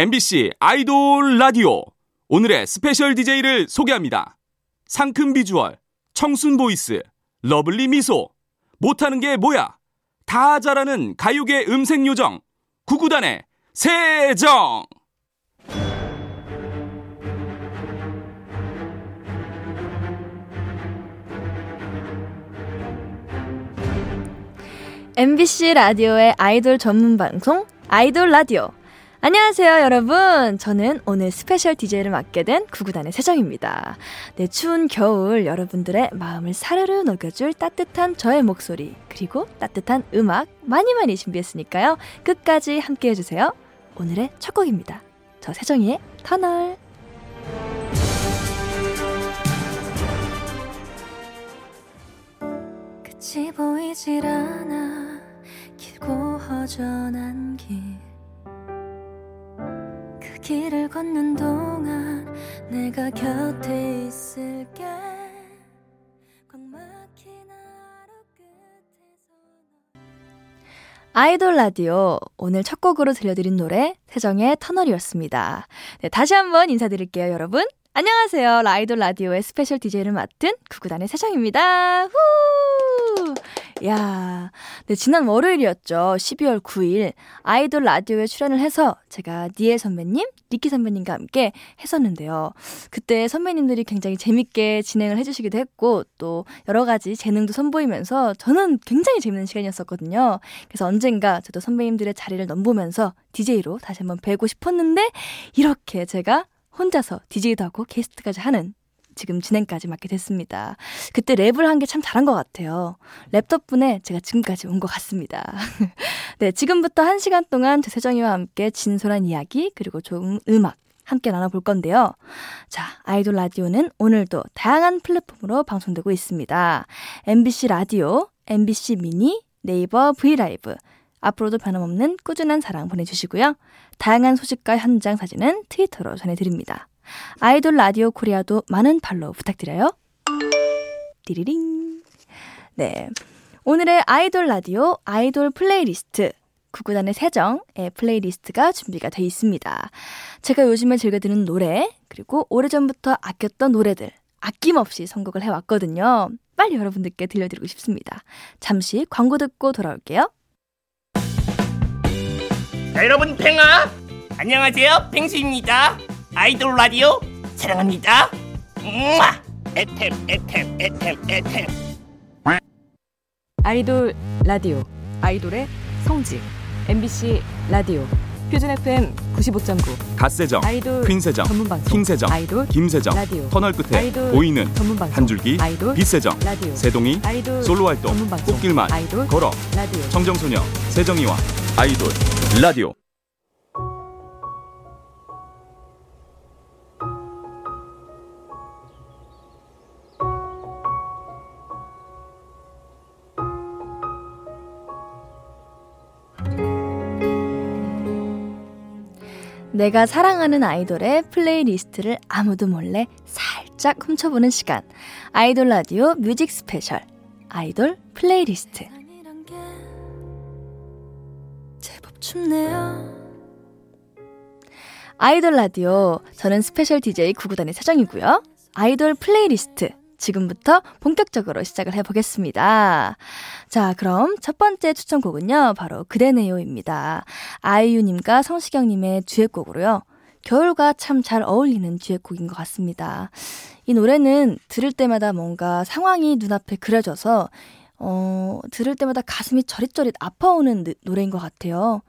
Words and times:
MBC 0.00 0.52
아이돌 0.60 1.36
라디오 1.36 1.82
오늘의 2.30 2.66
스페셜 2.66 3.14
DJ를 3.14 3.66
소개합니다. 3.68 4.38
상큼 4.86 5.34
비주얼, 5.34 5.76
청순 6.14 6.56
voice, 6.56 7.02
lovely 7.42 7.88
미소, 7.88 8.30
못하는 8.78 9.20
게 9.20 9.36
뭐야? 9.36 9.76
다 10.24 10.58
잘하는 10.58 11.16
가요계 11.18 11.66
음색 11.68 12.06
요정, 12.06 12.40
구구단의 12.86 13.42
세정! 13.74 14.86
MBC 25.18 25.74
라디오의 25.74 26.36
아이돌 26.38 26.78
전문 26.78 27.18
방송 27.18 27.66
아이돌 27.88 28.30
라디오. 28.30 28.72
안녕하세요, 29.22 29.82
여러분. 29.82 30.56
저는 30.56 31.00
오늘 31.04 31.30
스페셜 31.30 31.74
DJ를 31.74 32.10
맡게 32.10 32.42
된 32.42 32.64
구구단의 32.70 33.12
세정입니다. 33.12 33.98
네, 34.36 34.46
추운 34.46 34.88
겨울 34.88 35.44
여러분들의 35.44 36.08
마음을 36.14 36.54
사르르 36.54 37.02
녹여줄 37.02 37.52
따뜻한 37.52 38.16
저의 38.16 38.42
목소리, 38.42 38.94
그리고 39.10 39.46
따뜻한 39.58 40.04
음악 40.14 40.48
많이 40.62 40.94
많이 40.94 41.18
준비했으니까요. 41.18 41.98
끝까지 42.24 42.78
함께 42.78 43.10
해주세요. 43.10 43.52
오늘의 43.96 44.30
첫 44.38 44.54
곡입니다. 44.54 45.02
저 45.40 45.52
세정이의 45.52 45.98
터널. 46.22 46.78
끝이 53.04 53.52
보이질 53.52 54.24
않아 54.24 55.20
길고 55.76 56.38
허전한 56.38 57.58
길그 57.58 58.09
길을 60.50 60.88
걷는 60.88 61.36
동안 61.36 62.26
내가 62.70 63.08
곁에 63.10 64.06
있을게 64.08 64.84
아이돌 71.12 71.54
라디오 71.54 72.18
오늘 72.36 72.64
첫 72.64 72.80
곡으로 72.80 73.12
들려드린 73.12 73.56
노래 73.56 73.94
세정의 74.08 74.56
터널이었습니다. 74.58 75.68
네, 76.02 76.08
다시 76.08 76.34
한번 76.34 76.68
인사드릴게요, 76.70 77.32
여러분. 77.32 77.64
안녕하세요. 77.92 78.62
라이돌 78.62 78.98
라디오의 79.00 79.42
스페셜 79.42 79.80
DJ를 79.80 80.12
맡은 80.12 80.52
구구단의 80.70 81.08
세정입니다. 81.08 82.04
후! 82.04 83.34
야, 83.84 84.52
네, 84.86 84.94
지난 84.94 85.26
월요일이었죠. 85.26 86.14
12월 86.16 86.60
9일 86.60 87.14
아이돌 87.42 87.82
라디오에 87.82 88.28
출연을 88.28 88.60
해서 88.60 88.94
제가 89.08 89.48
니에 89.58 89.76
선배님, 89.76 90.24
리키 90.50 90.68
선배님과 90.68 91.14
함께 91.14 91.50
했었는데요. 91.80 92.52
그때 92.90 93.26
선배님들이 93.26 93.82
굉장히 93.82 94.16
재밌게 94.16 94.82
진행을 94.82 95.18
해주시기도 95.18 95.58
했고 95.58 96.04
또 96.16 96.44
여러 96.68 96.84
가지 96.84 97.16
재능도 97.16 97.52
선보이면서 97.52 98.34
저는 98.34 98.78
굉장히 98.86 99.18
재밌는 99.18 99.46
시간이었었거든요. 99.46 100.38
그래서 100.68 100.86
언젠가 100.86 101.40
저도 101.40 101.58
선배님들의 101.58 102.14
자리를 102.14 102.46
넘보면서 102.46 103.14
DJ로 103.32 103.78
다시 103.82 104.04
한번 104.04 104.18
뵈고 104.18 104.46
싶었는데 104.46 105.10
이렇게 105.56 106.04
제가 106.04 106.44
혼자서 106.78 107.20
DJ도 107.28 107.64
하고 107.64 107.84
게스트까지 107.84 108.40
하는 108.40 108.74
지금 109.16 109.40
진행까지 109.40 109.88
맡게 109.88 110.08
됐습니다. 110.08 110.76
그때 111.12 111.34
랩을 111.34 111.62
한 111.64 111.78
게 111.78 111.86
참 111.86 112.00
잘한 112.02 112.24
것 112.24 112.32
같아요. 112.32 112.96
랩 113.32 113.48
덕분에 113.48 114.00
제가 114.02 114.20
지금까지 114.20 114.66
온 114.68 114.80
것 114.80 114.86
같습니다. 114.88 115.52
네, 116.38 116.52
지금부터 116.52 117.02
한 117.02 117.18
시간 117.18 117.44
동안 117.50 117.82
제세정이와 117.82 118.30
함께 118.32 118.70
진솔한 118.70 119.24
이야기 119.24 119.72
그리고 119.74 120.00
좋은 120.00 120.40
음악 120.48 120.76
함께 121.04 121.32
나눠볼 121.32 121.62
건데요. 121.62 122.12
자, 122.68 122.84
아이돌 123.02 123.34
라디오는 123.34 123.90
오늘도 123.98 124.44
다양한 124.54 125.00
플랫폼으로 125.00 125.64
방송되고 125.64 126.10
있습니다. 126.12 126.86
MBC 127.26 127.66
라디오, 127.66 128.28
MBC 128.46 128.96
미니, 128.96 129.42
네이버 129.62 130.12
브이라이브, 130.12 130.76
앞으로도 131.20 131.58
변함없는 131.58 132.18
꾸준한 132.24 132.60
사랑 132.60 132.88
보내주시고요. 132.88 133.56
다양한 133.98 134.36
소식과 134.36 134.78
현장 134.78 135.16
사진은 135.16 135.64
트위터로 135.68 136.16
전해드립니다. 136.16 136.88
아이돌 137.40 137.76
라디오 137.76 138.10
코리아도 138.10 138.62
많은 138.68 139.00
팔로우 139.00 139.32
부탁드려요. 139.32 139.90
띠리링. 141.26 142.02
네. 142.74 143.08
오늘의 143.64 144.02
아이돌 144.06 144.46
라디오 144.46 144.96
아이돌 145.04 145.50
플레이리스트 145.50 146.32
구구단의 146.72 147.14
세정의 147.14 147.90
플레이리스트가 147.94 148.72
준비가 148.72 149.10
되어 149.10 149.24
있습니다. 149.24 149.90
제가 150.42 150.66
요즘에 150.66 150.96
즐겨 150.96 151.18
듣는 151.18 151.44
노래 151.44 151.90
그리고 152.08 152.46
오래전부터 152.48 153.16
아꼈던 153.20 153.72
노래들 153.72 154.10
아낌없이 154.40 155.06
선곡을 155.06 155.42
해왔거든요. 155.42 156.30
빨리 156.56 156.76
여러분들께 156.76 157.26
들려드리고 157.26 157.66
싶습니다. 157.66 158.22
잠시 158.60 159.06
광고 159.10 159.36
듣고 159.36 159.72
돌아올게요. 159.72 160.30
자, 163.00 163.04
여러분 163.06 163.34
팽아. 163.34 163.90
안녕하세요. 164.36 165.08
팽수입니다. 165.10 165.96
아이돌 166.34 166.76
라디오 166.76 167.18
사랑합니다. 167.56 168.28
우와 168.84 169.42
에템 169.74 170.12
에템 170.28 170.76
에템 170.78 171.18
에템. 171.30 171.66
아이돌 173.64 174.12
라디오 174.44 174.84
아이돌의 175.22 175.66
성지. 176.04 176.42
MBC 176.88 177.40
라디오 177.70 178.06
표준 178.50 178.70
FM 178.70 179.14
95.9 179.36 180.16
갓세정, 180.16 180.60
아이돌 180.64 181.04
퀸세정, 181.06 181.46
전문 181.46 181.68
방송 181.68 181.92
킹세정, 181.92 182.30
아이돌 182.32 182.66
김세정, 182.66 183.14
라디오 183.14 183.48
터널 183.48 183.72
끝에 183.72 183.98
아이돌 183.98 184.32
보이는 184.32 184.74
전문 184.74 184.96
방송 184.96 185.16
한 185.16 185.26
줄기 185.26 185.56
아이돌 185.60 185.94
빛세정, 185.94 186.36
라디오 186.44 186.74
세동이 186.74 187.20
아이돌 187.22 187.62
솔로 187.62 187.86
활동 187.86 188.10
전문 188.10 188.28
방송 188.28 188.54
꽃길만 188.54 188.90
아이돌 188.90 189.28
걸어 189.28 189.50
라디오. 189.76 190.02
청정소녀 190.08 190.60
세정이와 190.90 191.36
아이돌 191.76 192.08
라디오 192.60 192.92
내가 209.80 210.04
사랑하는 210.04 210.62
아이돌의 210.62 211.22
플레이리스트를 211.30 212.18
아무도 212.28 212.66
몰래 212.66 213.06
살짝 213.24 213.96
훔쳐보는 214.06 214.50
시간. 214.50 214.82
아이돌 215.32 215.68
라디오 215.68 216.14
뮤직 216.16 216.50
스페셜. 216.50 217.00
아이돌 217.48 217.96
플레이리스트. 218.12 218.84
제법 221.80 222.20
춥네요. 222.20 223.16
아이돌 225.16 225.54
라디오. 225.56 226.20
저는 226.34 226.60
스페셜 226.60 227.00
DJ 227.00 227.32
구구단의 227.32 227.72
사정이고요. 227.72 228.42
아이돌 228.74 229.14
플레이리스트. 229.14 229.99
지금부터 230.20 230.82
본격적으로 231.00 231.64
시작을 231.64 231.94
해보겠습니다. 231.94 233.16
자, 233.68 233.94
그럼 233.96 234.36
첫 234.40 234.56
번째 234.58 234.92
추천곡은요, 234.92 235.74
바로 235.76 236.04
그대네요입니다. 236.08 237.24
아이유님과 237.62 238.42
성시경님의 238.42 239.22
듀엣곡으로요. 239.22 240.02
겨울과 240.42 240.92
참 240.94 241.22
잘 241.22 241.42
어울리는 241.42 241.98
듀엣곡인 241.98 242.46
것 242.46 242.54
같습니다. 242.56 243.30
이 243.86 243.94
노래는 243.94 244.58
들을 244.68 244.92
때마다 244.92 245.32
뭔가 245.32 245.84
상황이 245.84 246.36
눈앞에 246.36 246.76
그려져서, 246.76 247.50
어, 247.98 248.60
들을 248.70 248.94
때마다 248.96 249.20
가슴이 249.22 249.64
저릿저릿 249.64 250.14
아파오는 250.20 250.84
느- 250.84 250.94
노래인 251.04 251.28
것 251.30 251.38
같아요. 251.38 252.02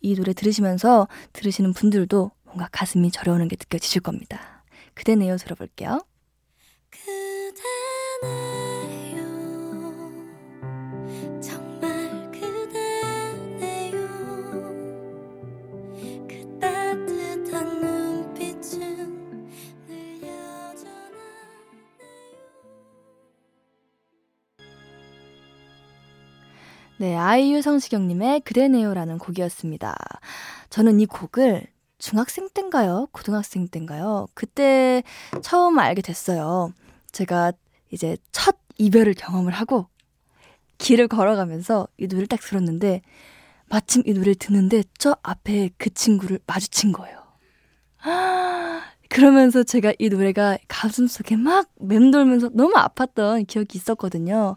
이 0.00 0.14
노래 0.14 0.32
들으시면서 0.32 1.08
들으시는 1.32 1.72
분들도 1.74 2.30
뭔가 2.44 2.68
가슴이 2.72 3.10
저려오는 3.10 3.48
게 3.48 3.56
느껴지실 3.58 4.00
겁니다. 4.02 4.62
그대네요 4.94 5.36
들어볼게요. 5.36 6.00
네, 26.96 27.16
아이유 27.16 27.60
성시경님의 27.60 28.42
그대네요라는 28.42 29.18
곡이었습니다. 29.18 29.96
저는 30.70 31.00
이 31.00 31.06
곡을 31.06 31.66
중학생 31.98 32.48
땐가요? 32.48 33.08
고등학생 33.10 33.66
땐가요? 33.66 34.28
그때 34.34 35.02
처음 35.42 35.80
알게 35.80 36.02
됐어요. 36.02 36.72
제가 37.10 37.52
이제 37.90 38.16
첫 38.30 38.56
이별을 38.78 39.14
경험을 39.14 39.52
하고 39.52 39.88
길을 40.78 41.08
걸어가면서 41.08 41.88
이 41.98 42.06
노래를 42.06 42.28
딱 42.28 42.40
들었는데 42.40 43.02
마침 43.68 44.02
이 44.06 44.12
노래를 44.12 44.36
듣는데 44.36 44.84
저 44.96 45.16
앞에 45.22 45.70
그 45.76 45.92
친구를 45.92 46.38
마주친 46.46 46.92
거예요. 46.92 47.18
그러면서 49.14 49.62
제가 49.62 49.92
이 50.00 50.08
노래가 50.08 50.58
가슴속에 50.66 51.36
막 51.36 51.68
맴돌면서 51.78 52.50
너무 52.52 52.74
아팠던 52.74 53.46
기억이 53.46 53.78
있었거든요. 53.78 54.56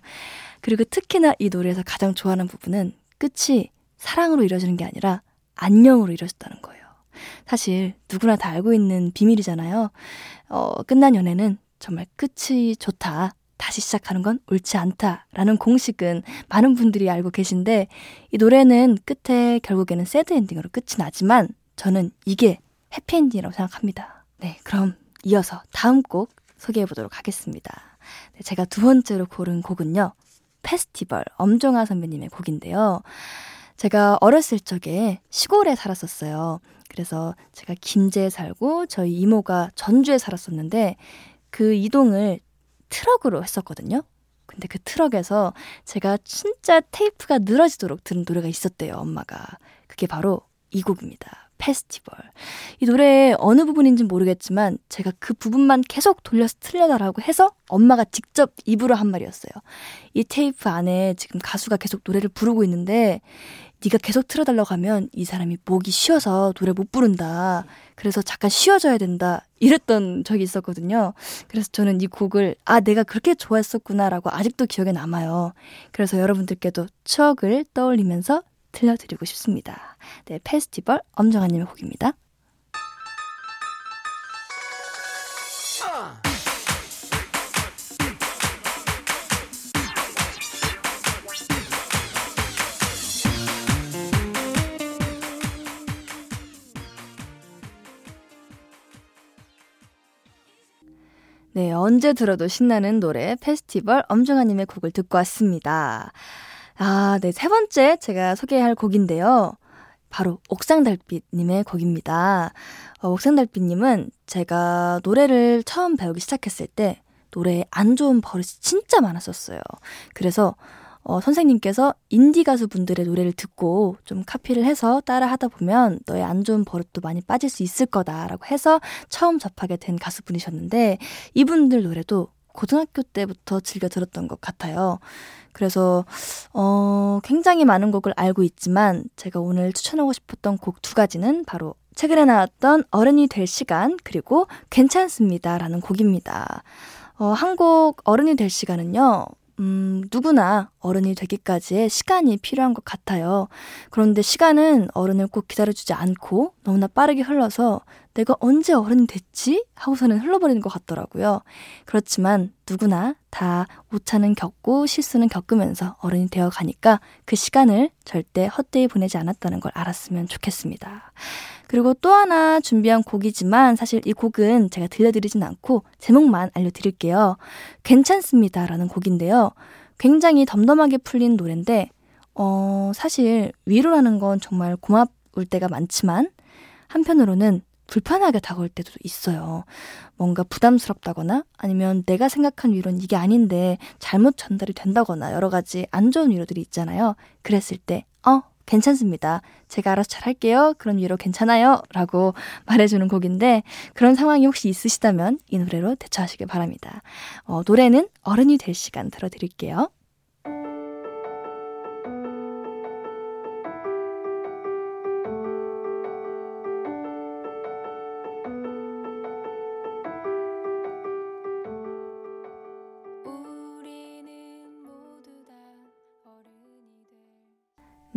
그리고 0.62 0.84
특히나 0.84 1.36
이 1.38 1.50
노래에서 1.50 1.84
가장 1.86 2.16
좋아하는 2.16 2.48
부분은 2.48 2.94
끝이 3.20 3.70
사랑으로 3.98 4.44
이루어지는 4.44 4.76
게 4.76 4.84
아니라 4.84 5.22
안녕으로 5.54 6.12
이루어졌다는 6.12 6.64
거예요. 6.64 6.84
사실 7.46 7.94
누구나 8.12 8.36
다 8.36 8.50
알고 8.50 8.74
있는 8.74 9.12
비밀이잖아요. 9.14 9.92
어, 10.50 10.84
끝난 10.88 11.14
연애는 11.14 11.60
정말 11.78 12.08
끝이 12.16 12.76
좋다. 12.78 13.36
다시 13.58 13.82
시작하는 13.82 14.24
건 14.24 14.40
옳지 14.50 14.78
않다라는 14.78 15.58
공식은 15.58 16.24
많은 16.50 16.74
분들이 16.74 17.12
알고 17.12 17.30
계신데 17.30 17.90
이 18.32 18.38
노래는 18.38 18.98
끝에 19.06 19.60
결국에는 19.60 20.04
새드 20.06 20.34
엔딩으로 20.34 20.70
끝이 20.72 20.98
나지만 20.98 21.50
저는 21.76 22.10
이게 22.26 22.58
해피엔딩이라고 22.96 23.54
생각합니다. 23.54 24.17
네, 24.38 24.60
그럼 24.64 24.96
이어서 25.24 25.62
다음 25.72 26.02
곡 26.02 26.30
소개해 26.58 26.86
보도록 26.86 27.18
하겠습니다. 27.18 27.98
네, 28.34 28.42
제가 28.44 28.66
두 28.66 28.82
번째로 28.82 29.26
고른 29.26 29.62
곡은요. 29.62 30.14
페스티벌 30.62 31.24
엄정화 31.38 31.86
선배님의 31.86 32.30
곡인데요. 32.30 33.02
제가 33.78 34.18
어렸을 34.22 34.60
적에 34.60 35.22
시골에 35.30 35.76
살았었어요. 35.76 36.60
그래서 36.90 37.36
제가 37.52 37.76
김제에 37.80 38.30
살고 38.30 38.88
저희 38.88 39.14
이모가 39.14 39.72
전주에 39.76 40.18
살았었는데 40.18 40.96
그 41.50 41.74
이동을 41.74 42.40
트럭으로 42.90 43.44
했었거든요. 43.44 44.02
근데 44.46 44.68
그 44.68 44.80
트럭에서 44.80 45.54
제가 45.86 46.18
진짜 46.24 46.80
테이프가 46.80 47.40
늘어지도록 47.40 48.04
들은 48.04 48.24
노래가 48.28 48.48
있었대요, 48.48 48.96
엄마가. 48.96 49.58
그게 49.88 50.08
바로 50.08 50.42
이 50.72 50.82
곡입니다. 50.82 51.47
페스티벌. 51.58 52.18
이 52.80 52.86
노래의 52.86 53.36
어느 53.40 53.66
부분인지 53.66 54.04
모르겠지만 54.04 54.78
제가 54.90 55.12
그 55.20 55.34
부분만 55.34 55.82
계속 55.88 56.24
돌려서 56.24 56.56
틀려달라고 56.60 57.22
해서 57.22 57.52
엄마가 57.70 58.06
직접 58.06 58.54
입으로 58.66 58.96
한 58.96 59.10
말이었어요. 59.10 59.52
이 60.14 60.24
테이프 60.24 60.70
안에 60.70 61.16
지금 61.16 61.40
가수가 61.44 61.78
계속 61.78 62.02
노래를 62.06 62.30
부르고 62.30 62.64
있는데 62.64 63.22
네가 63.84 64.00
계속 64.00 64.28
틀어달라고 64.28 64.74
하면 64.74 65.08
이 65.14 65.24
사람이 65.24 65.58
목이 65.66 65.92
쉬어서 65.92 66.52
노래 66.54 66.72
못 66.72 66.92
부른다. 66.92 67.66
그래서 67.96 68.22
잠깐 68.22 68.50
쉬어줘야 68.50 68.98
된다. 68.98 69.46
이랬던 69.60 70.24
적이 70.24 70.44
있었거든요. 70.44 71.14
그래서 71.48 71.70
저는 71.72 72.02
이 72.02 72.08
곡을 72.08 72.56
아 72.66 72.80
내가 72.80 73.04
그렇게 73.04 73.36
좋아했었구나라고 73.36 74.32
아직도 74.32 74.66
기억에 74.66 74.92
남아요. 74.92 75.54
그래서 75.92 76.20
여러분들께도 76.20 76.88
추억을 77.04 77.66
떠올리면서 77.74 78.42
들려드리고 78.78 79.26
싶습니다. 79.26 79.98
네, 80.26 80.40
페스티벌 80.44 81.02
엄정아님의 81.14 81.66
곡입니다. 81.66 82.14
네, 101.54 101.72
언제 101.72 102.14
들어도 102.14 102.48
신나는 102.48 103.00
노래 103.00 103.36
페스티벌 103.42 104.04
엄정아님의 104.10 104.68
곡을 104.68 104.92
듣고 104.92 105.18
왔습니다. 105.18 106.12
아, 106.80 107.18
네, 107.22 107.32
세 107.32 107.48
번째 107.48 107.98
제가 107.98 108.36
소개할 108.36 108.76
곡인데요. 108.76 109.54
바로 110.10 110.40
옥상달빛님의 110.50 111.64
곡입니다. 111.64 112.54
어, 113.02 113.10
옥상달빛님은 113.10 114.12
제가 114.28 115.02
노래를 115.04 115.64
처음 115.64 115.98
배우기 115.98 116.20
시작했을 116.20 116.68
때 116.68 117.02
노래에 117.36 117.66
안 117.72 117.96
좋은 117.96 118.22
버릇이 118.22 118.46
진짜 118.62 119.02
많았었어요. 119.02 119.60
그래서 120.14 120.56
어, 121.02 121.20
선생님께서 121.20 121.94
인디 122.10 122.44
가수분들의 122.44 123.06
노래를 123.06 123.32
듣고 123.32 123.98
좀 124.04 124.24
카피를 124.26 124.64
해서 124.66 125.02
따라 125.02 125.26
하다 125.28 125.48
보면 125.48 126.00
너의 126.06 126.24
안 126.24 126.44
좋은 126.44 126.64
버릇도 126.64 127.02
많이 127.02 127.22
빠질 127.22 127.50
수 127.50 127.64
있을 127.64 127.86
거다라고 127.86 128.46
해서 128.46 128.80
처음 129.10 129.40
접하게 129.40 129.78
된 129.78 129.98
가수분이셨는데 129.98 131.00
이분들 131.34 131.84
노래도 131.84 132.28
고등학교 132.58 133.04
때부터 133.04 133.60
즐겨 133.60 133.88
들었던 133.88 134.28
것 134.28 134.42
같아요. 134.42 134.98
그래서 135.54 136.06
어 136.54 137.20
굉장히 137.24 137.66
많은 137.66 137.92
곡을 137.92 138.14
알고 138.16 138.42
있지만 138.44 139.04
제가 139.16 139.40
오늘 139.40 139.74
추천하고 139.74 140.12
싶었던 140.12 140.58
곡 140.58 140.82
두 140.82 140.96
가지는 140.96 141.46
바로 141.46 141.76
최근에 141.96 142.26
나왔던 142.26 142.84
어른이 142.90 143.28
될 143.28 143.46
시간 143.46 143.98
그리고 144.04 144.48
괜찮습니다라는 144.72 145.82
곡입니다. 145.82 146.64
어, 147.20 147.26
한곡 147.28 148.02
어른이 148.04 148.36
될 148.36 148.50
시간은요. 148.50 149.26
음, 149.60 150.04
누구나 150.12 150.70
어른이 150.80 151.16
되기까지의 151.16 151.90
시간이 151.90 152.38
필요한 152.38 152.74
것 152.76 152.86
같아요. 152.86 153.48
그런데 153.90 154.22
시간은 154.22 154.90
어른을 154.94 155.28
꼭 155.28 155.48
기다려주지 155.48 155.94
않고 155.94 156.54
너무나 156.64 156.88
빠르게 156.88 157.22
흘러서 157.22 157.82
내가 158.18 158.36
언제 158.40 158.74
어른이 158.74 159.06
됐지? 159.06 159.64
하고서는 159.76 160.18
흘러버리는 160.18 160.60
것 160.60 160.70
같더라고요. 160.70 161.42
그렇지만 161.86 162.52
누구나 162.68 163.14
다 163.30 163.68
오차는 163.94 164.34
겪고 164.34 164.88
실수는 164.88 165.30
겪으면서 165.30 165.96
어른이 166.00 166.30
되어 166.30 166.50
가니까 166.50 167.00
그 167.26 167.36
시간을 167.36 167.92
절대 168.06 168.48
헛되이 168.48 168.88
보내지 168.88 169.18
않았다는 169.20 169.60
걸 169.60 169.72
알았으면 169.76 170.28
좋겠습니다. 170.28 171.12
그리고 171.68 171.94
또 171.94 172.12
하나 172.12 172.60
준비한 172.60 173.04
곡이지만 173.04 173.76
사실 173.76 174.02
이 174.06 174.14
곡은 174.14 174.72
제가 174.72 174.88
들려드리진 174.88 175.44
않고 175.44 175.84
제목만 176.00 176.50
알려드릴게요. 176.56 177.38
괜찮습니다. 177.84 178.66
라는 178.66 178.88
곡인데요. 178.88 179.52
굉장히 180.00 180.46
덤덤하게 180.46 180.98
풀린 181.00 181.36
노래인데, 181.36 181.90
어, 182.34 182.92
사실 182.96 183.52
위로라는 183.66 184.20
건 184.20 184.40
정말 184.40 184.76
고마울 184.78 185.46
때가 185.50 185.68
많지만, 185.68 186.30
한편으로는 186.88 187.62
불편하게 187.88 188.40
다가올 188.40 188.70
때도 188.70 188.92
있어요. 189.04 189.64
뭔가 190.18 190.44
부담스럽다거나 190.44 191.44
아니면 191.58 192.04
내가 192.06 192.30
생각한 192.30 192.74
위로는 192.74 193.02
이게 193.02 193.16
아닌데 193.16 193.78
잘못 194.00 194.36
전달이 194.38 194.74
된다거나 194.74 195.34
여러 195.34 195.50
가지 195.50 195.88
안 195.92 196.12
좋은 196.12 196.30
위로들이 196.32 196.62
있잖아요. 196.62 197.16
그랬을 197.42 197.78
때, 197.78 198.06
어, 198.26 198.42
괜찮습니다. 198.66 199.42
제가 199.70 199.94
알아서 199.94 200.10
잘 200.10 200.26
할게요. 200.26 200.74
그런 200.78 200.98
위로 200.98 201.16
괜찮아요. 201.18 201.82
라고 201.94 202.34
말해주는 202.66 203.08
곡인데, 203.08 203.64
그런 203.94 204.16
상황이 204.16 204.46
혹시 204.46 204.68
있으시다면 204.68 205.40
이 205.50 205.58
노래로 205.58 205.96
대처하시길 205.96 206.48
바랍니다. 206.48 207.02
어, 207.46 207.62
노래는 207.66 208.10
어른이 208.24 208.58
될 208.58 208.76
시간 208.76 209.10
들어드릴게요. 209.10 209.90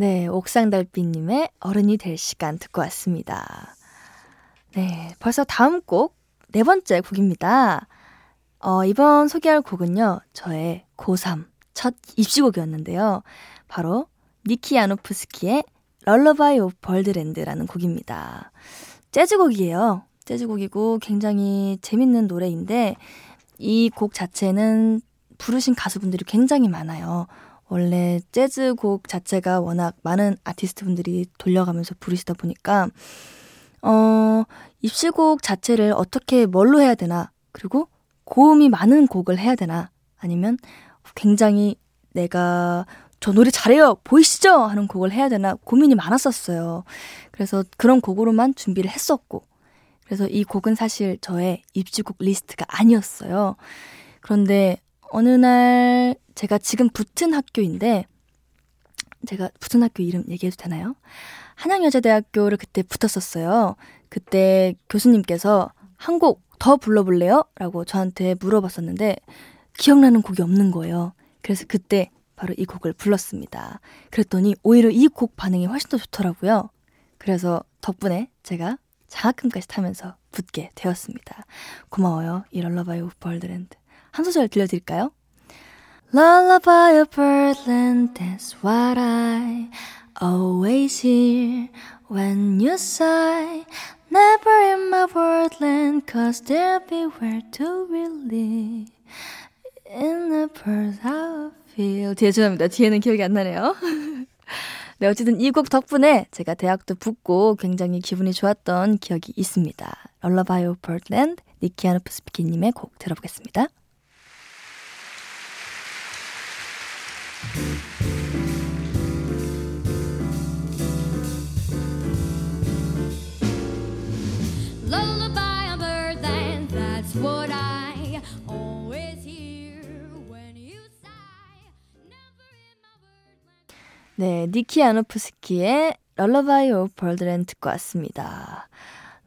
네, 0.00 0.26
옥상달빛님의 0.28 1.50
어른이 1.61 1.99
될 1.99 2.16
시간 2.16 2.59
듣고 2.59 2.80
왔습니다. 2.80 3.76
네, 4.75 5.14
벌써 5.19 5.45
다음 5.45 5.83
곡, 5.83 6.16
네 6.52 6.62
번째 6.62 7.02
곡입니다. 7.02 7.87
어, 8.61 8.83
이번 8.87 9.28
소개할 9.28 9.61
곡은요, 9.61 10.21
저의 10.33 10.87
고3 10.97 11.45
첫 11.75 11.95
입시곡이었는데요. 12.16 13.23
바로 13.69 14.07
니키 14.47 14.76
야노프스키의 14.76 15.64
럴러바이 16.07 16.61
오브 16.61 16.76
벌드랜드라는 16.80 17.66
곡입니다. 17.66 18.52
재즈곡이에요. 19.12 20.04
재즈곡이고 20.25 21.00
굉장히 21.02 21.76
재밌는 21.83 22.26
노래인데 22.26 22.97
이 23.59 23.90
곡 23.95 24.14
자체는 24.14 25.02
부르신 25.37 25.75
가수분들이 25.75 26.25
굉장히 26.25 26.69
많아요. 26.71 27.26
원래 27.71 28.21
재즈 28.33 28.75
곡 28.75 29.07
자체가 29.07 29.61
워낙 29.61 29.95
많은 30.03 30.37
아티스트 30.43 30.85
분들이 30.85 31.27
돌려가면서 31.39 31.95
부르시다 32.00 32.35
보니까, 32.35 32.89
어, 33.81 34.43
입시곡 34.83 35.43
자체를 35.43 35.93
어떻게 35.93 36.47
뭘로 36.47 36.81
해야 36.81 36.97
되나, 36.97 37.31
그리고 37.53 37.89
고음이 38.25 38.69
많은 38.69 39.07
곡을 39.07 39.39
해야 39.39 39.55
되나, 39.55 39.91
아니면 40.19 40.59
굉장히 41.15 41.77
내가 42.12 42.87
저 43.21 43.33
노래 43.33 43.50
잘해요! 43.50 43.99
보이시죠? 44.03 44.53
하는 44.53 44.89
곡을 44.89 45.12
해야 45.12 45.29
되나 45.29 45.55
고민이 45.55 45.95
많았었어요. 45.95 46.83
그래서 47.31 47.62
그런 47.77 48.00
곡으로만 48.00 48.57
준비를 48.57 48.91
했었고, 48.91 49.45
그래서 50.05 50.27
이 50.27 50.43
곡은 50.43 50.75
사실 50.75 51.19
저의 51.21 51.62
입시곡 51.75 52.17
리스트가 52.19 52.65
아니었어요. 52.67 53.55
그런데 54.21 54.79
어느 55.11 55.29
날 55.29 56.14
제가 56.35 56.59
지금 56.59 56.88
붙은 56.88 57.35
학교인데 57.35 58.05
제가 59.26 59.50
붙은 59.61 59.83
학교 59.83 60.02
이름 60.02 60.25
얘기해도 60.29 60.57
되나요? 60.57 60.95
한양여자대학교를 61.57 62.57
그때 62.59 62.83
붙었었어요. 62.83 63.76
그때 64.09 64.75
교수님께서 64.88 65.71
한 65.97 66.19
곡 66.19 66.50
더 66.61 66.76
불러볼래요? 66.76 67.43
라고 67.57 67.87
저한테 67.87 68.35
물어봤었는데 68.38 69.17
기억나는 69.79 70.21
곡이 70.21 70.43
없는 70.43 70.71
거예요. 70.73 71.14
그래서 71.40 71.64
그때 71.67 72.11
바로 72.37 72.55
이 72.59 72.67
곡을 72.67 72.93
불렀습니다. 72.93 73.81
그랬더니 74.11 74.55
오히려 74.62 74.90
이 74.90 75.09
곡 75.09 75.37
반응이 75.37 75.64
훨씬 75.64 75.88
더 75.88 75.97
좋더라고요. 75.97 76.69
그래서 77.17 77.64
덕분에 77.81 78.31
제가 78.43 78.76
장학금까지 79.09 79.69
타면서 79.69 80.17
붙게 80.33 80.71
되었습니다. 80.75 81.45
고마워요. 81.88 82.45
이 82.50 82.61
럴러바이 82.61 83.00
오브 83.00 83.14
벌드랜드. 83.19 83.79
한 84.12 84.25
소절 84.25 84.49
들려드릴까요? 84.49 85.11
Lullaby 86.12 86.99
of 87.00 87.11
birdland, 87.11 88.14
that's 88.14 88.55
what 88.64 88.99
I 88.99 89.69
always 90.21 91.00
hear 91.07 91.69
when 92.11 92.61
you 92.61 92.75
sigh. 92.75 93.64
Never 94.11 94.73
in 94.73 94.88
my 94.88 95.07
worldland, 95.14 96.07
cause 96.07 96.43
there'll 96.43 96.81
be 96.88 97.07
where 97.21 97.40
to 97.52 97.87
really 97.88 98.88
in 99.87 100.31
the 100.31 100.49
bird 100.49 100.99
I 101.05 101.50
feel. 101.73 102.14
뒤에 102.17 102.33
죄송합니다. 102.33 102.67
뒤에는 102.67 102.99
기억이 102.99 103.23
안 103.23 103.33
나네요. 103.35 103.76
네, 104.99 105.07
어쨌든 105.07 105.40
이 105.40 105.52
곡 105.52 105.71
덕분에 105.71 106.26
제가 106.33 106.55
대학도 106.55 106.97
붙고 106.97 107.55
굉장히 107.55 108.00
기분이 108.00 108.33
좋았던 108.33 108.99
기억이 108.99 109.33
있습니다. 109.37 109.97
럴러바이 110.23 110.67
오브 110.67 110.81
버드랜드, 110.83 111.40
니키아노프 111.62 112.12
스피키님의 112.12 112.73
곡 112.73 112.99
들어보겠습니다. 112.99 113.69
네, 134.21 134.47
니키 134.53 134.83
아노프스키의 134.83 135.95
럴러바이 136.17 136.71
오브 136.73 136.93
벌드랜 136.95 137.47
듣고 137.47 137.71
왔습니다. 137.71 138.69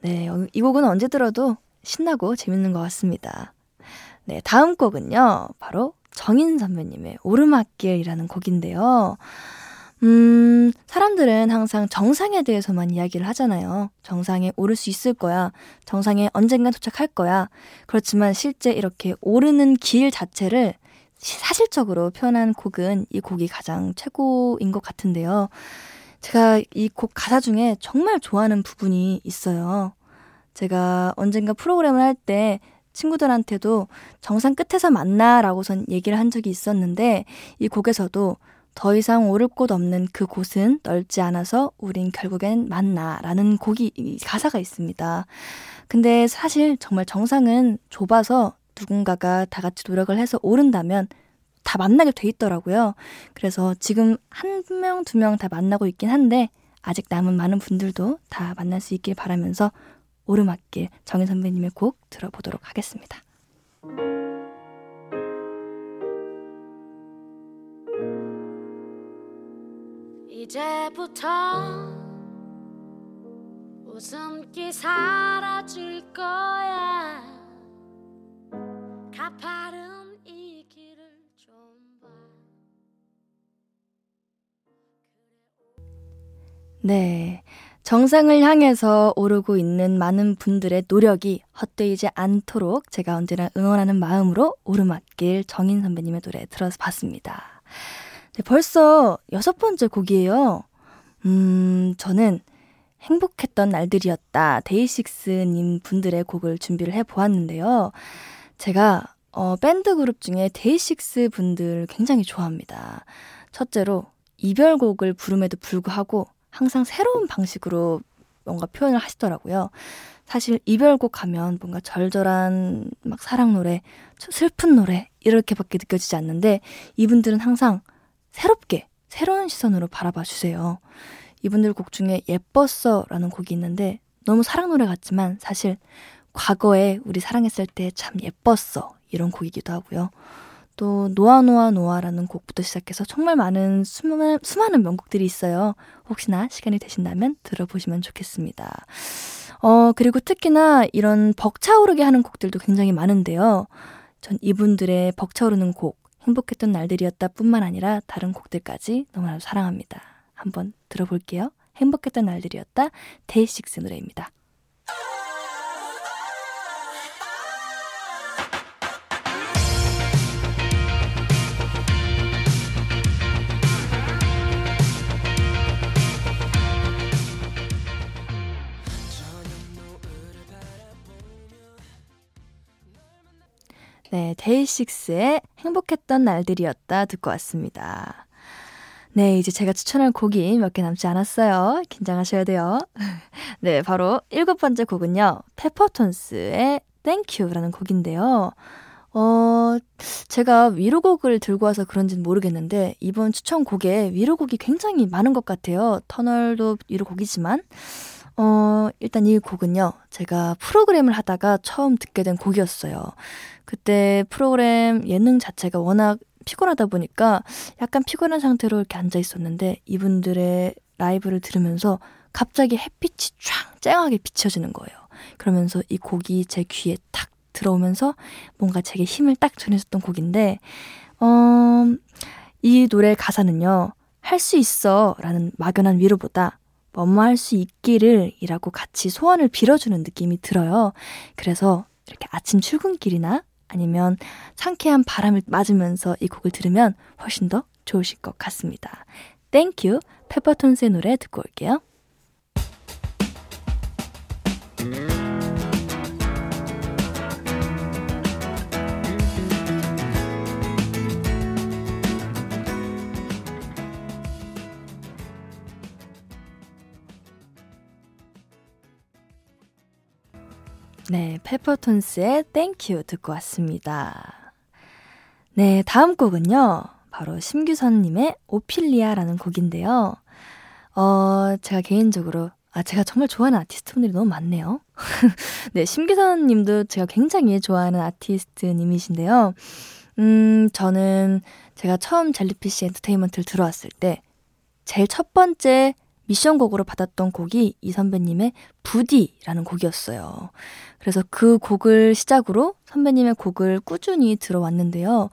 네, 0.02 0.28
어, 0.28 0.46
이 0.54 0.62
곡은 0.62 0.84
언제 0.86 1.08
들어도 1.08 1.58
신나고 1.82 2.36
재밌는 2.36 2.74
것 2.74 2.80
같습니다. 2.82 3.54
네, 4.26 4.40
다음 4.44 4.76
곡은요, 4.76 5.48
바로 5.58 5.94
정인 6.12 6.60
선배님의 6.60 7.18
오르막길이라는 7.24 8.28
곡인데요. 8.28 9.18
음, 10.04 10.72
사람들은 10.86 11.50
항상 11.50 11.90
정상에 11.90 12.44
대해서만 12.44 12.92
이야기를 12.92 13.28
하잖아요. 13.30 13.90
정상에 14.04 14.52
오를 14.58 14.76
수 14.76 14.92
있을 14.92 15.16
거야. 15.16 15.52
정상에 15.86 16.30
언젠가 16.34 16.70
도착할 16.70 17.08
거야. 17.08 17.50
그렇지만 17.88 18.34
실제 18.34 18.72
이렇게 18.72 19.16
오르는 19.22 19.74
길 19.78 20.12
자체를 20.12 20.76
시- 20.76 20.83
사실적으로 21.24 22.10
표현한 22.12 22.54
곡은 22.54 23.06
이 23.10 23.20
곡이 23.20 23.48
가장 23.48 23.94
최고인 23.96 24.72
것 24.72 24.82
같은데요. 24.82 25.50
제가 26.22 26.62
이 26.74 26.90
곡 26.90 27.12
가사 27.14 27.40
중에 27.40 27.76
정말 27.80 28.20
좋아하는 28.20 28.64
부분이 28.64 29.22
있어요. 29.24 29.94
제가 30.54 31.14
언젠가 31.18 31.54
프로그램을 31.54 32.00
할 32.02 32.16
때 32.16 32.60
친구들한테도 32.94 33.88
정상 34.22 34.54
끝에서 34.56 34.92
만나라고선 34.92 35.86
얘기를 35.90 36.18
한 36.20 36.30
적이 36.30 36.52
있었는데 36.52 37.26
이 37.60 37.68
곡에서도 37.68 38.38
더 38.76 38.96
이상 38.96 39.30
오를 39.30 39.48
곳 39.48 39.72
없는 39.72 40.08
그 40.14 40.26
곳은 40.26 40.80
넓지 40.84 41.22
않아서 41.22 41.72
우린 41.78 42.12
결국엔 42.12 42.70
만나라는 42.70 43.58
곡이 43.58 43.92
이 43.96 44.18
가사가 44.20 44.60
있습니다. 44.60 45.26
근데 45.88 46.28
사실 46.28 46.78
정말 46.78 47.06
정상은 47.06 47.78
좁아서 47.90 48.56
누군가가 48.80 49.46
다 49.46 49.62
같이 49.62 49.84
노력을 49.88 50.16
해서 50.18 50.40
오른다면 50.42 51.08
다 51.64 51.78
만나게 51.78 52.12
돼 52.12 52.28
있더라고요. 52.30 52.94
그래서 53.34 53.74
지금 53.80 54.18
한 54.30 54.64
명, 54.82 55.04
두 55.06 55.18
명 55.18 55.38
다 55.38 55.48
만나고 55.50 55.88
있긴 55.88 56.10
한데 56.10 56.50
아직 56.82 57.06
남은 57.10 57.36
많은 57.36 57.60
분들도 57.60 58.20
다 58.30 58.54
만날 58.58 58.82
수 58.82 58.94
있길 58.94 59.16
바라면서 59.16 59.72
오르막길 60.26 60.90
정인 61.06 61.28
선배님의 61.28 61.72
곡 61.74 61.98
들어보도록 62.10 62.62
하겠습니다. 62.70 63.20
이제부터 70.30 71.28
웃음기 73.86 74.72
사라질 74.74 76.02
거야 76.14 77.22
가파른 79.24 80.20
이 80.26 80.66
길을 80.68 81.02
좀 81.38 81.54
봐. 82.02 82.10
네. 86.82 87.42
정상을 87.84 88.38
향해서 88.42 89.14
오르고 89.16 89.56
있는 89.56 89.98
많은 89.98 90.36
분들의 90.36 90.84
노력이 90.90 91.42
헛되이지 91.62 92.10
않도록 92.16 92.92
제가 92.92 93.16
언제나 93.16 93.50
응원하는 93.56 93.96
마음으로 93.96 94.58
오르막길 94.66 95.46
정인 95.46 95.84
선배님의 95.84 96.20
노래 96.20 96.46
들어서 96.48 96.76
봤습니다. 96.78 97.62
네, 98.34 98.44
벌써 98.44 99.18
여섯 99.32 99.58
번째 99.58 99.88
곡이에요. 99.88 100.66
음, 101.26 101.94
저는 101.98 102.42
행복했던 103.00 103.70
날들이었다. 103.70 104.60
데이식스님 104.66 105.80
분들의 105.82 106.26
곡을 106.26 106.58
준비를 106.58 106.94
해 106.94 107.04
보았는데요. 107.04 107.94
제가 108.58 109.13
어, 109.34 109.56
밴드 109.56 109.96
그룹 109.96 110.22
중에 110.22 110.50
데이식스 110.54 111.30
분들 111.30 111.88
굉장히 111.90 112.24
좋아합니다. 112.24 113.04
첫째로 113.52 114.06
이별곡을 114.38 115.14
부름에도 115.14 115.58
불구하고 115.60 116.28
항상 116.52 116.84
새로운 116.84 117.28
방식으로 117.28 118.02
뭔가 118.46 118.68
표현을 118.68 119.00
하시더라고요. 119.00 119.70
사실 120.26 120.60
이별곡 120.66 121.24
하면 121.24 121.58
뭔가 121.62 121.80
절절한 121.80 122.92
막 123.04 123.22
사랑 123.22 123.54
노래, 123.54 123.82
슬픈 124.20 124.76
노래 124.76 125.10
이렇게밖에 125.22 125.78
느껴지지 125.80 126.16
않는데 126.16 126.60
이분들은 126.96 127.40
항상 127.40 127.82
새롭게 128.32 128.88
새로운 129.10 129.48
시선으로 129.48 129.88
바라봐 129.88 130.24
주세요. 130.24 130.80
이분들 131.42 131.74
곡 131.74 131.92
중에 131.92 132.22
예뻤어라는 132.28 133.30
곡이 133.30 133.54
있는데 133.54 134.00
너무 134.26 134.44
사랑 134.44 134.70
노래 134.70 134.86
같지만 134.86 135.38
사실 135.42 135.78
과거에 136.34 137.00
우리 137.04 137.20
사랑했을 137.20 137.66
때 137.68 137.92
참 137.92 138.16
예뻤어 138.22 138.94
이런 139.14 139.32
곡이기도 139.32 139.72
하고요. 139.72 140.10
또 140.76 141.10
노아 141.14 141.42
노아 141.42 141.70
노아라는 141.72 142.28
곡부터 142.28 142.64
시작해서 142.64 143.06
정말 143.06 143.36
많은 143.36 143.84
수많은, 143.84 144.40
수많은 144.42 144.82
명곡들이 144.82 145.24
있어요. 145.24 145.76
혹시나 146.10 146.48
시간이 146.50 146.80
되신다면 146.80 147.36
들어보시면 147.44 148.02
좋겠습니다. 148.02 148.86
어, 149.62 149.92
그리고 149.94 150.20
특히나 150.20 150.86
이런 150.92 151.34
벅차오르게 151.38 152.04
하는 152.04 152.24
곡들도 152.24 152.60
굉장히 152.60 152.92
많은데요. 152.92 153.68
전 154.22 154.38
이분들의 154.42 155.14
벅차오르는 155.14 155.74
곡, 155.74 155.98
행복했던 156.24 156.72
날들이었다 156.72 157.28
뿐만 157.30 157.64
아니라 157.64 158.02
다른 158.08 158.34
곡들까지 158.34 159.06
너무나도 159.14 159.40
사랑합니다. 159.40 160.02
한번 160.34 160.74
들어볼게요. 160.90 161.52
행복했던 161.78 162.26
날들이었다. 162.26 162.90
데이식스 163.28 163.82
노래입니다. 163.82 164.30
네, 184.14 184.36
데이식스의 184.38 185.42
행복했던 185.58 186.24
날들이었다 186.24 187.06
듣고 187.06 187.32
왔습니다. 187.32 188.28
네, 189.14 189.40
이제 189.40 189.50
제가 189.50 189.74
추천할 189.74 190.12
곡이 190.12 190.56
몇 190.60 190.72
개 190.72 190.84
남지 190.84 191.08
않았어요. 191.08 191.82
긴장하셔야 191.90 192.44
돼요. 192.44 192.78
네, 193.60 193.82
바로 193.82 194.22
일곱 194.30 194.60
번째 194.60 194.84
곡은요. 194.84 195.40
페퍼톤스의 195.56 196.82
You라는 197.40 197.72
곡인데요. 197.72 198.52
어, 199.16 199.78
제가 200.28 200.68
위로곡을 200.68 201.40
들고 201.40 201.66
와서 201.66 201.84
그런지는 201.84 202.22
모르겠는데, 202.22 202.94
이번 203.00 203.32
추천곡에 203.32 204.12
위로곡이 204.14 204.58
굉장히 204.58 205.08
많은 205.08 205.34
것 205.34 205.44
같아요. 205.44 206.02
터널도 206.08 206.78
위로곡이지만, 206.88 207.64
어, 208.36 208.90
일단 209.00 209.26
이 209.28 209.38
곡은요, 209.40 209.94
제가 210.10 210.56
프로그램을 210.60 211.14
하다가 211.14 211.60
처음 211.62 211.98
듣게 211.98 212.24
된 212.24 212.36
곡이었어요. 212.38 213.04
그때 213.66 214.24
프로그램 214.30 215.08
예능 215.08 215.40
자체가 215.40 215.80
워낙 215.80 216.18
피곤하다 216.46 216.88
보니까 216.88 217.44
약간 217.82 218.04
피곤한 218.04 218.40
상태로 218.40 218.78
이렇게 218.78 218.98
앉아 218.98 219.20
있었는데, 219.20 219.78
이분들의 219.86 220.76
라이브를 220.98 221.40
들으면서 221.42 222.00
갑자기 222.34 222.78
햇빛이 222.78 223.38
쫙 223.40 223.82
쨍하게 223.82 224.18
비춰지는 224.18 224.74
거예요. 224.74 224.98
그러면서 225.38 225.82
이 225.90 225.98
곡이 225.98 226.46
제 226.46 226.64
귀에 226.64 226.98
탁 227.12 227.30
들어오면서 227.54 228.16
뭔가 228.58 228.82
제게 228.82 229.04
힘을 229.04 229.36
딱 229.36 229.58
전해줬던 229.58 230.02
곡인데, 230.02 230.58
어, 231.20 231.86
이 232.64 232.88
노래 232.88 233.14
가사는요, 233.16 233.94
할 234.22 234.40
수 234.40 234.58
있어 234.58 235.16
라는 235.20 235.52
막연한 235.58 236.00
위로보다 236.00 236.58
뭐뭐 236.94 237.22
할 237.22 237.38
수 237.38 237.56
있기를 237.56 238.34
이라고 238.40 238.72
같이 238.72 239.10
소원을 239.10 239.48
빌어주는 239.50 239.98
느낌이 239.98 240.42
들어요. 240.42 240.94
그래서 241.36 241.86
이렇게 242.08 242.28
아침 242.32 242.60
출근길이나 242.60 243.44
아니면 243.68 244.18
상쾌한 244.56 245.04
바람을 245.04 245.42
맞으면서 245.48 246.16
이 246.20 246.28
곡을 246.28 246.52
들으면 246.52 246.96
훨씬 247.22 247.50
더 247.50 247.64
좋으실 247.86 248.20
것 248.20 248.38
같습니다. 248.38 249.06
땡큐 249.52 250.00
페퍼톤스의 250.30 250.92
노래 250.92 251.16
듣고 251.18 251.42
올게요. 251.42 251.82
네, 271.14 271.38
페퍼톤스의 271.44 272.46
땡큐 272.54 273.04
듣고 273.06 273.34
왔습니다. 273.34 274.52
네, 275.54 275.84
다음 275.86 276.16
곡은요. 276.16 276.86
바로 277.12 277.40
심규선님의 277.40 278.36
오필리아라는 278.48 279.38
곡인데요. 279.38 280.16
어, 280.96 281.56
제가 281.62 281.82
개인적으로, 281.82 282.50
아, 282.72 282.82
제가 282.82 283.04
정말 283.04 283.28
좋아하는 283.28 283.60
아티스트 283.60 283.94
분들이 283.94 284.12
너무 284.12 284.26
많네요. 284.26 284.80
네, 285.74 285.86
심규선 285.86 286.48
님도 286.48 286.86
제가 286.86 287.06
굉장히 287.06 287.62
좋아하는 287.62 288.00
아티스트 288.00 288.66
님이신데요. 288.66 289.54
음, 290.18 290.68
저는 290.74 291.42
제가 291.76 291.98
처음 291.98 292.34
젤리피쉬 292.34 292.86
엔터테인먼트를 292.86 293.44
들어왔을 293.44 293.92
때, 294.00 294.20
제일 294.84 295.08
첫 295.08 295.32
번째 295.32 295.94
미션곡으로 296.26 296.84
받았던 296.84 297.32
곡이 297.32 297.76
이 297.82 297.92
선배님의 297.92 298.54
부디라는 298.84 299.64
곡이었어요. 299.64 300.50
그래서 301.00 301.24
그 301.30 301.58
곡을 301.58 302.16
시작으로 302.16 302.76
선배님의 302.86 303.36
곡을 303.36 303.82
꾸준히 303.82 304.36
들어왔는데요. 304.36 305.30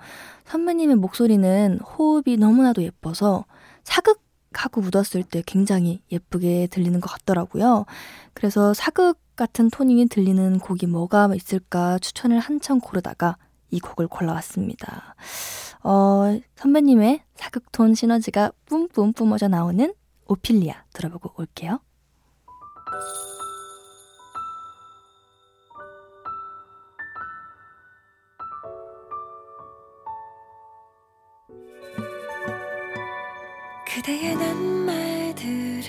선배님의 0.46 0.96
목소리는 0.96 1.78
호흡이 1.78 2.36
너무나도 2.36 2.82
예뻐서 2.82 3.44
사극하고 3.84 4.80
묻었을 4.80 5.22
때 5.22 5.42
굉장히 5.46 6.02
예쁘게 6.10 6.66
들리는 6.70 7.00
것 7.00 7.08
같더라고요. 7.10 7.86
그래서 8.34 8.74
사극 8.74 9.18
같은 9.36 9.70
토닝이 9.70 10.08
들리는 10.08 10.58
곡이 10.58 10.86
뭐가 10.86 11.32
있을까 11.34 11.98
추천을 12.00 12.40
한참 12.40 12.80
고르다가 12.80 13.36
이 13.70 13.78
곡을 13.78 14.08
골라왔습니다. 14.08 15.14
어, 15.82 16.38
선배님의 16.56 17.22
사극톤 17.36 17.94
시너지가 17.94 18.52
뿜뿜 18.66 19.12
뿜어져 19.12 19.48
나오는 19.48 19.94
오필리아 20.30 20.84
들어보고 20.92 21.34
올게요. 21.40 21.80
그대의 33.84 34.36
낱말들은 34.36 35.82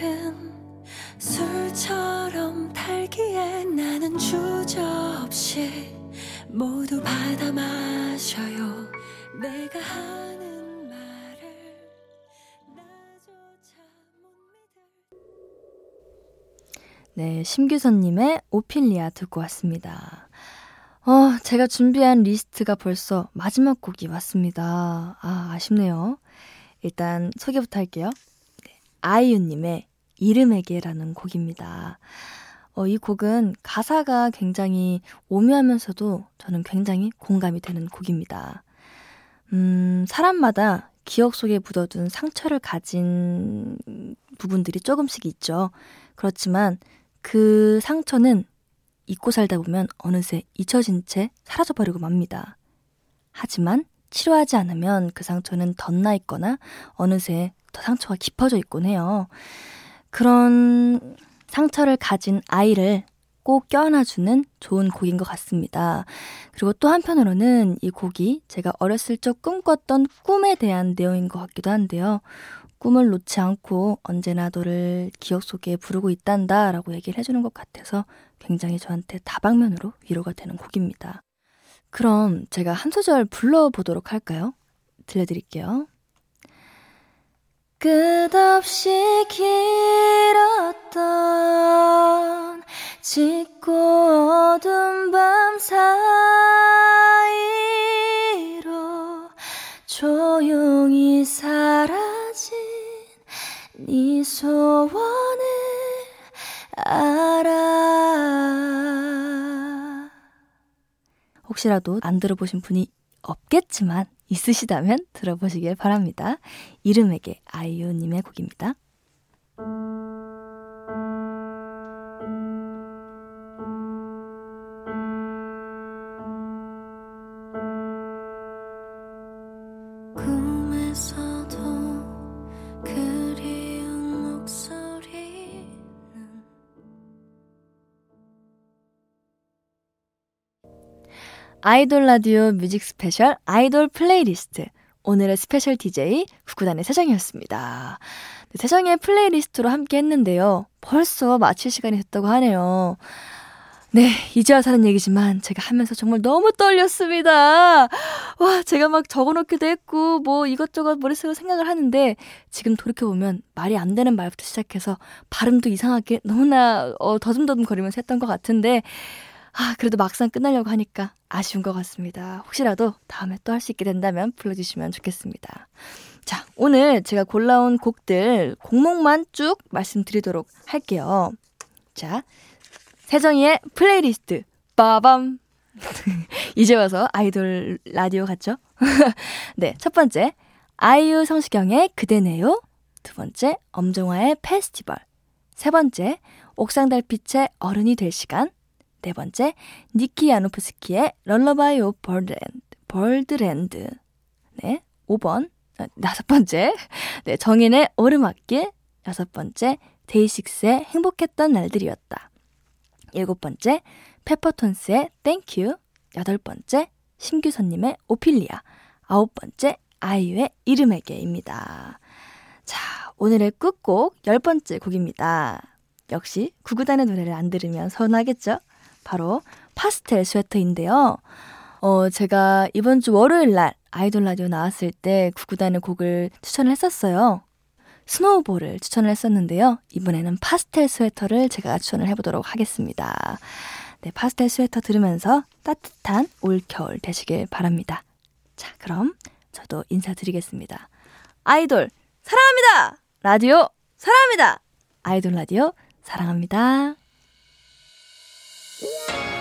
술처럼 1.19 2.73
달기에 2.73 3.65
나는 3.65 4.17
주저없이 4.17 5.95
모두 6.49 6.99
받아 6.99 7.51
마셔요 7.51 8.89
내가 9.39 9.79
하는 9.79 10.40
네, 17.21 17.43
심규선님의 17.43 18.41
오필리아 18.49 19.11
듣고 19.11 19.41
왔습니다. 19.41 20.27
어, 21.05 21.37
제가 21.43 21.67
준비한 21.67 22.23
리스트가 22.23 22.73
벌써 22.73 23.29
마지막 23.33 23.79
곡이 23.79 24.07
왔습니다. 24.07 25.19
아, 25.21 25.51
아쉽네요. 25.53 26.17
일단 26.81 27.29
소개부터 27.37 27.79
할게요. 27.79 28.09
네, 28.65 28.73
아이유님의 29.01 29.85
이름에게라는 30.17 31.13
곡입니다. 31.13 31.99
어, 32.73 32.87
이 32.87 32.97
곡은 32.97 33.53
가사가 33.61 34.31
굉장히 34.31 35.01
오묘하면서도 35.29 36.25
저는 36.39 36.63
굉장히 36.63 37.11
공감이 37.19 37.61
되는 37.61 37.85
곡입니다. 37.85 38.63
음, 39.53 40.05
사람마다 40.07 40.89
기억 41.05 41.35
속에 41.35 41.59
묻어둔 41.59 42.09
상처를 42.09 42.57
가진 42.57 43.77
부분들이 44.39 44.79
조금씩 44.79 45.27
있죠. 45.27 45.69
그렇지만 46.15 46.79
그 47.21 47.79
상처는 47.81 48.45
잊고 49.05 49.31
살다 49.31 49.57
보면 49.57 49.87
어느새 49.97 50.43
잊혀진 50.53 51.03
채 51.05 51.29
사라져버리고 51.43 51.99
맙니다. 51.99 52.57
하지만 53.31 53.85
치료하지 54.09 54.57
않으면 54.57 55.11
그 55.13 55.23
상처는 55.23 55.75
덧나 55.77 56.13
있거나 56.15 56.57
어느새 56.93 57.53
더 57.71 57.81
상처가 57.81 58.15
깊어져 58.19 58.57
있곤 58.57 58.85
해요. 58.85 59.27
그런 60.09 61.15
상처를 61.47 61.97
가진 61.97 62.41
아이를 62.47 63.03
꼭 63.43 63.67
껴안아주는 63.69 64.45
좋은 64.59 64.89
곡인 64.89 65.17
것 65.17 65.25
같습니다. 65.25 66.05
그리고 66.51 66.73
또 66.73 66.89
한편으로는 66.89 67.77
이 67.81 67.89
곡이 67.89 68.43
제가 68.47 68.73
어렸을 68.79 69.17
적 69.17 69.41
꿈꿨던 69.41 70.07
꿈에 70.23 70.55
대한 70.55 70.93
내용인 70.95 71.27
것 71.27 71.39
같기도 71.39 71.71
한데요. 71.71 72.21
꿈을 72.81 73.09
놓지 73.11 73.39
않고 73.39 73.99
언제나 74.01 74.49
너를 74.51 75.11
기억 75.19 75.43
속에 75.43 75.75
부르고 75.75 76.09
있단다 76.09 76.71
라고 76.71 76.95
얘기를 76.95 77.19
해주는 77.19 77.39
것 77.43 77.53
같아서 77.53 78.05
굉장히 78.39 78.79
저한테 78.79 79.19
다방면으로 79.23 79.93
위로가 80.09 80.33
되는 80.33 80.57
곡입니다. 80.57 81.21
그럼 81.91 82.47
제가 82.49 82.73
한 82.73 82.91
소절 82.91 83.25
불러보도록 83.25 84.11
할까요? 84.11 84.55
들려드릴게요. 85.05 85.85
끝없이 87.77 88.89
길었던 90.89 92.63
짙고 93.01 94.55
어두운 94.55 95.11
밤 95.11 95.59
사이 95.59 96.90
네 103.91 104.23
소원을 104.23 105.41
알아. 106.77 107.51
혹시라도 111.49 111.99
안 112.01 112.21
들어보신 112.21 112.61
분이 112.61 112.87
없겠지만 113.21 114.05
있으시다면 114.29 114.99
들어보시길 115.11 115.75
바랍니다. 115.75 116.37
이름에게 116.83 117.41
아이유님의 117.51 118.21
곡입니다. 118.21 118.75
아이돌 141.63 142.07
라디오 142.07 142.51
뮤직 142.53 142.81
스페셜 142.81 143.37
아이돌 143.45 143.87
플레이리스트. 143.89 144.65
오늘의 145.03 145.37
스페셜 145.37 145.77
DJ 145.77 146.25
구구단의 146.47 146.83
세정이었습니다. 146.83 147.99
네, 148.49 148.57
세정의 148.57 148.97
플레이리스트로 148.97 149.69
함께 149.69 149.97
했는데요. 149.97 150.65
벌써 150.81 151.37
마칠 151.37 151.69
시간이 151.69 151.97
됐다고 151.97 152.27
하네요. 152.27 152.97
네, 153.91 154.09
이제 154.35 154.53
와서 154.53 154.71
하는 154.71 154.85
얘기지만 154.85 155.41
제가 155.41 155.61
하면서 155.61 155.93
정말 155.93 156.21
너무 156.21 156.51
떨렸습니다. 156.53 157.81
와, 157.81 158.63
제가 158.65 158.87
막 158.89 159.07
적어놓기도 159.07 159.65
했고, 159.65 160.19
뭐 160.19 160.47
이것저것 160.47 160.97
머릿속으로 160.97 161.33
생각을 161.33 161.67
하는데, 161.67 162.15
지금 162.49 162.75
돌이켜보면 162.75 163.41
말이 163.53 163.77
안 163.77 163.93
되는 163.93 164.15
말부터 164.15 164.45
시작해서 164.45 164.97
발음도 165.29 165.69
이상하게 165.69 166.21
너무나 166.23 166.93
어, 166.99 167.19
더듬더듬 167.19 167.65
거리면서 167.65 167.95
했던 167.97 168.17
것 168.17 168.27
같은데, 168.27 168.81
아, 169.53 169.75
그래도 169.77 169.97
막상 169.97 170.29
끝나려고 170.29 170.69
하니까 170.69 171.13
아쉬운 171.29 171.61
것 171.63 171.73
같습니다. 171.73 172.43
혹시라도 172.45 172.93
다음에 173.07 173.37
또 173.43 173.51
할 173.53 173.59
수 173.61 173.71
있게 173.71 173.83
된다면 173.85 174.31
불러주시면 174.35 174.91
좋겠습니다. 174.91 175.67
자, 176.25 176.45
오늘 176.55 177.03
제가 177.03 177.23
골라온 177.25 177.77
곡들 177.77 178.55
곡목만 178.63 179.25
쭉 179.31 179.57
말씀드리도록 179.69 180.47
할게요. 180.65 181.31
자, 181.93 182.23
세정이의 183.05 183.59
플레이리스트 183.75 184.43
빠밤. 184.75 185.39
이제 186.55 186.75
와서 186.75 187.07
아이돌 187.13 187.79
라디오 187.85 188.25
같죠? 188.25 188.57
네, 189.57 189.73
첫 189.79 189.93
번째 189.93 190.33
아이유 190.77 191.25
성시경의 191.25 191.91
그대네요. 191.95 192.61
두 193.03 193.13
번째 193.15 193.57
엄정화의 193.71 194.37
페스티벌. 194.41 194.97
세 195.55 195.69
번째 195.71 196.19
옥상 196.55 196.89
달빛의 196.89 197.49
어른이 197.59 197.95
될 197.95 198.11
시간. 198.11 198.49
네 199.01 199.13
번째 199.13 199.53
니키 199.95 200.29
야노프스키의 200.29 201.13
Lullaby 201.25 201.81
of 201.81 201.99
Birdland. 202.01 202.61
Birdland. 202.87 203.89
네, 204.63 204.83
5번 205.07 205.49
아, 205.77 205.87
다섯 206.01 206.27
번째 206.27 206.73
네, 207.25 207.37
정인의 207.37 207.89
오르막길. 207.97 208.71
여섯 209.07 209.31
번째 209.31 209.77
데이식스의 210.07 210.85
행복했던 210.85 211.53
날들이었다. 211.53 212.29
일곱 213.13 213.41
번째 213.41 213.81
페퍼톤스의 214.25 215.09
Thank 215.23 215.52
You. 215.52 215.75
여덟 216.17 216.37
번째 216.37 216.89
심규선님의 217.17 217.97
오필리아. 218.07 218.61
아홉 219.03 219.33
번째 219.33 219.77
아이유의 219.99 220.49
이름에게입니다. 220.65 221.99
자, 222.65 223.13
오늘의 223.17 223.51
끝곡 223.57 224.17
열 224.27 224.39
번째 224.39 224.79
곡입니다. 224.79 225.77
역시 226.11 226.53
구구단의 226.63 227.05
노래를 227.05 227.33
안 227.33 227.49
들으면 227.49 227.89
서운하겠죠? 227.89 228.59
바로 229.03 229.41
파스텔 229.75 230.25
스웨터인데요. 230.25 231.17
어, 231.81 232.09
제가 232.09 232.69
이번 232.73 233.01
주 233.01 233.13
월요일 233.13 233.53
날 233.53 233.73
아이돌 233.91 234.23
라디오 234.23 234.47
나왔을 234.47 234.91
때 234.91 235.31
구구단의 235.35 235.81
곡을 235.81 236.29
추천을 236.41 236.71
했었어요. 236.71 237.41
Snowball을 238.05 238.79
추천을 238.79 239.09
했었는데요. 239.09 239.79
이번에는 239.91 240.37
파스텔 240.41 240.87
스웨터를 240.87 241.49
제가 241.49 241.77
추천을 241.79 242.07
해보도록 242.09 242.51
하겠습니다. 242.51 243.39
네, 244.01 244.11
파스텔 244.11 244.49
스웨터 244.49 244.81
들으면서 244.81 245.43
따뜻한 245.63 246.27
올겨울 246.41 246.99
되시길 246.99 247.47
바랍니다. 247.49 248.03
자, 248.55 248.73
그럼 248.79 249.13
저도 249.51 249.83
인사드리겠습니다. 249.89 250.89
아이돌 251.43 251.89
사랑합니다! 252.23 253.01
라디오 253.23 253.69
사랑합니다! 253.97 254.59
아이돌 255.03 255.33
라디오 255.33 255.73
사랑합니다. 256.03 257.00
Yeah! 258.81 259.40